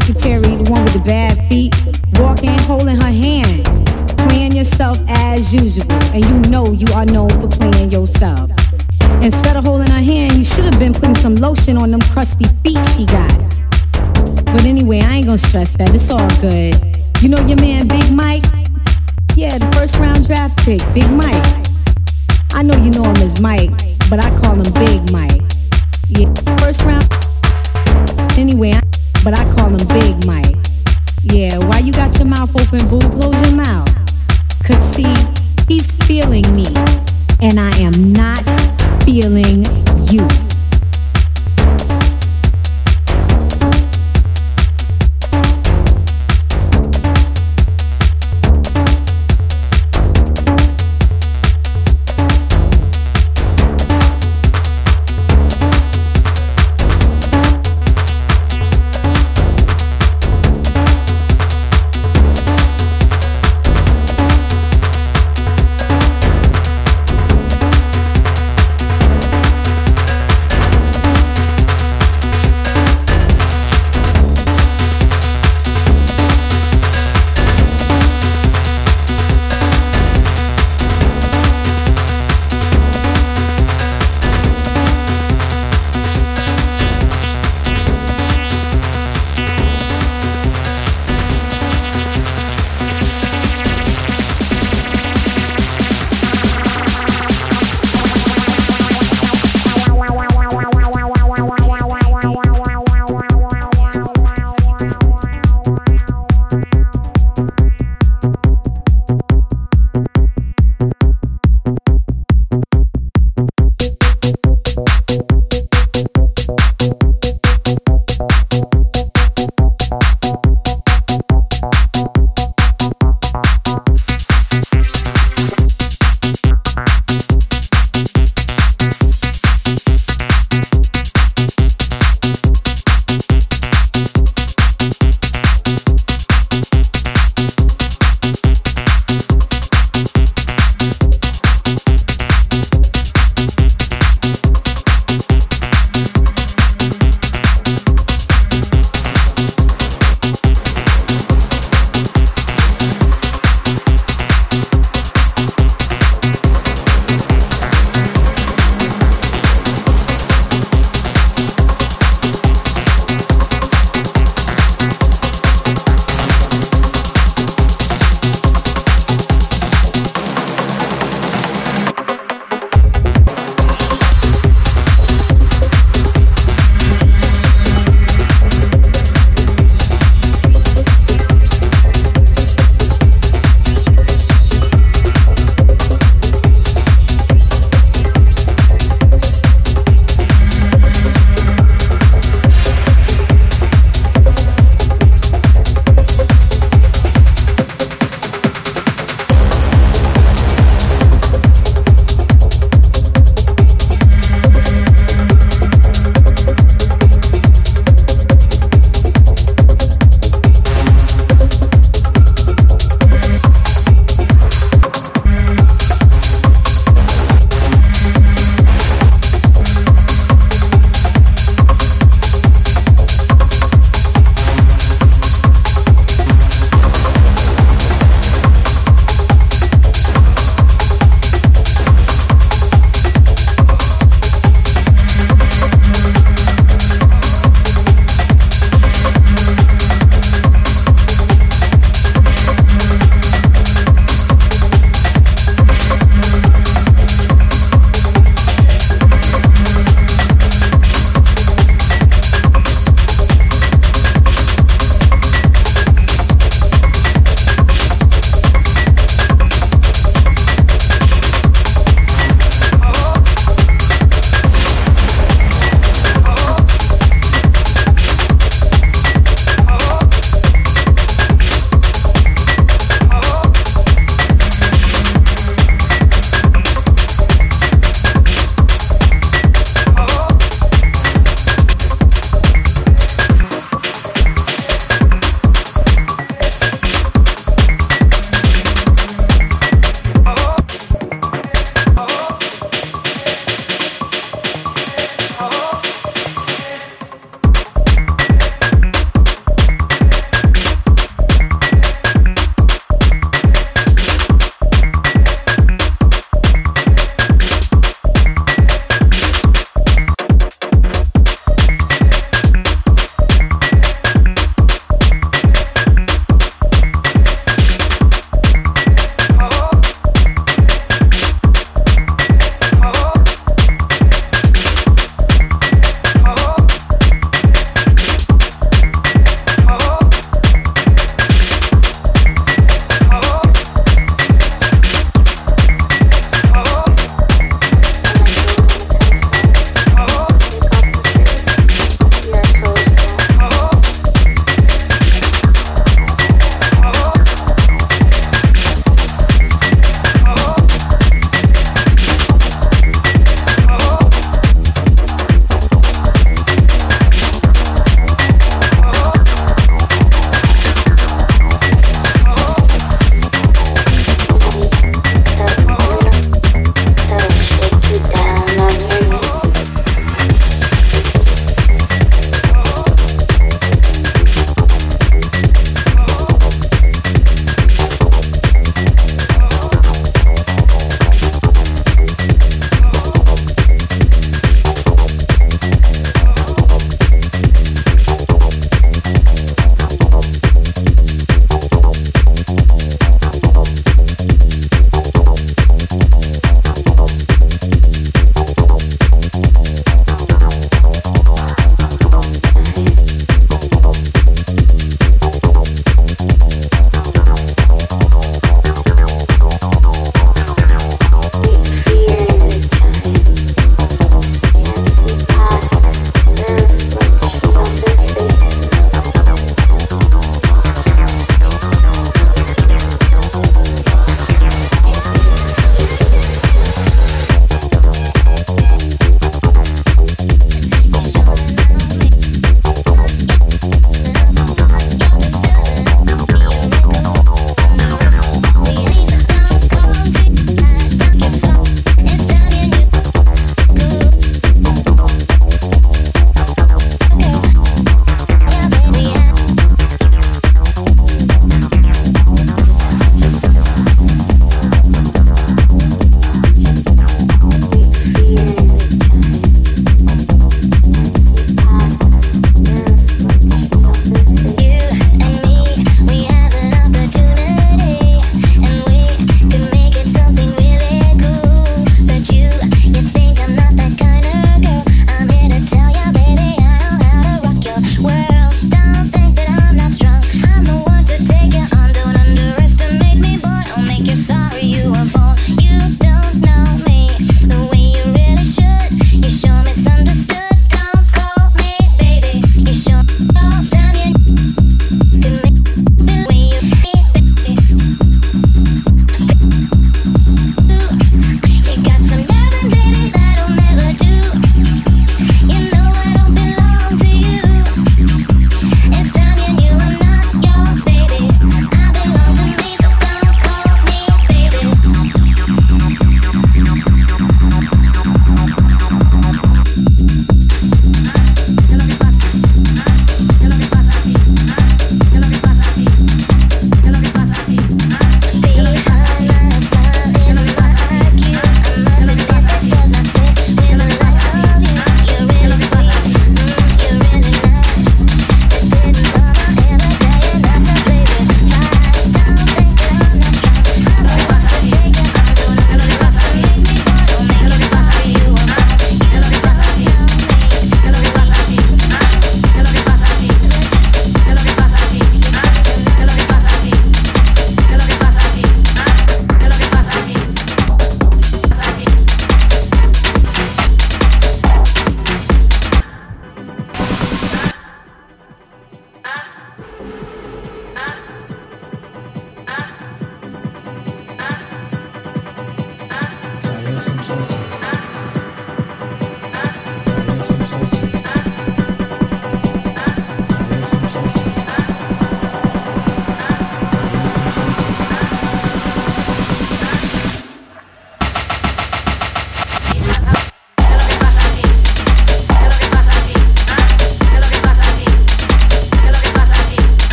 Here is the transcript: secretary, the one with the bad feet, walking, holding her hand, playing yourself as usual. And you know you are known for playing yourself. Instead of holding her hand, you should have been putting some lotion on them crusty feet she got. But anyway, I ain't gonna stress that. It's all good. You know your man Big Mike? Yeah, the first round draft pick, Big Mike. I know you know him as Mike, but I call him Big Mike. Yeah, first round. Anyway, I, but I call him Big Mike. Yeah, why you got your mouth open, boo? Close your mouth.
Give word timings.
secretary, 0.00 0.54
the 0.62 0.70
one 0.70 0.84
with 0.84 0.92
the 0.92 1.02
bad 1.04 1.34
feet, 1.48 1.74
walking, 2.20 2.56
holding 2.70 2.96
her 2.96 3.10
hand, 3.10 3.64
playing 4.28 4.52
yourself 4.52 4.98
as 5.08 5.54
usual. 5.54 5.90
And 6.14 6.24
you 6.24 6.50
know 6.50 6.70
you 6.70 6.86
are 6.94 7.04
known 7.04 7.30
for 7.30 7.48
playing 7.48 7.90
yourself. 7.90 8.50
Instead 9.22 9.56
of 9.56 9.64
holding 9.64 9.90
her 9.90 10.02
hand, 10.02 10.34
you 10.34 10.44
should 10.44 10.64
have 10.64 10.78
been 10.78 10.92
putting 10.92 11.14
some 11.14 11.34
lotion 11.36 11.76
on 11.76 11.90
them 11.90 12.00
crusty 12.12 12.46
feet 12.62 12.78
she 12.94 13.06
got. 13.06 13.32
But 14.46 14.64
anyway, 14.64 15.00
I 15.00 15.16
ain't 15.16 15.26
gonna 15.26 15.38
stress 15.38 15.76
that. 15.78 15.94
It's 15.94 16.10
all 16.10 16.30
good. 16.38 16.78
You 17.20 17.28
know 17.28 17.40
your 17.46 17.58
man 17.58 17.88
Big 17.88 18.12
Mike? 18.12 18.44
Yeah, 19.34 19.58
the 19.58 19.70
first 19.74 19.98
round 19.98 20.26
draft 20.26 20.58
pick, 20.64 20.80
Big 20.94 21.10
Mike. 21.10 21.46
I 22.54 22.62
know 22.62 22.76
you 22.76 22.90
know 22.90 23.04
him 23.04 23.18
as 23.22 23.42
Mike, 23.42 23.70
but 24.10 24.20
I 24.22 24.30
call 24.40 24.54
him 24.54 24.70
Big 24.78 25.10
Mike. 25.10 25.42
Yeah, 26.08 26.30
first 26.62 26.84
round. 26.84 27.06
Anyway, 28.38 28.70
I, 28.70 28.87
but 29.30 29.38
I 29.38 29.44
call 29.56 29.68
him 29.68 29.86
Big 29.88 30.26
Mike. 30.26 30.56
Yeah, 31.24 31.58
why 31.58 31.80
you 31.80 31.92
got 31.92 32.16
your 32.16 32.26
mouth 32.26 32.50
open, 32.56 32.88
boo? 32.88 32.98
Close 33.20 33.46
your 33.46 33.56
mouth. 33.56 33.87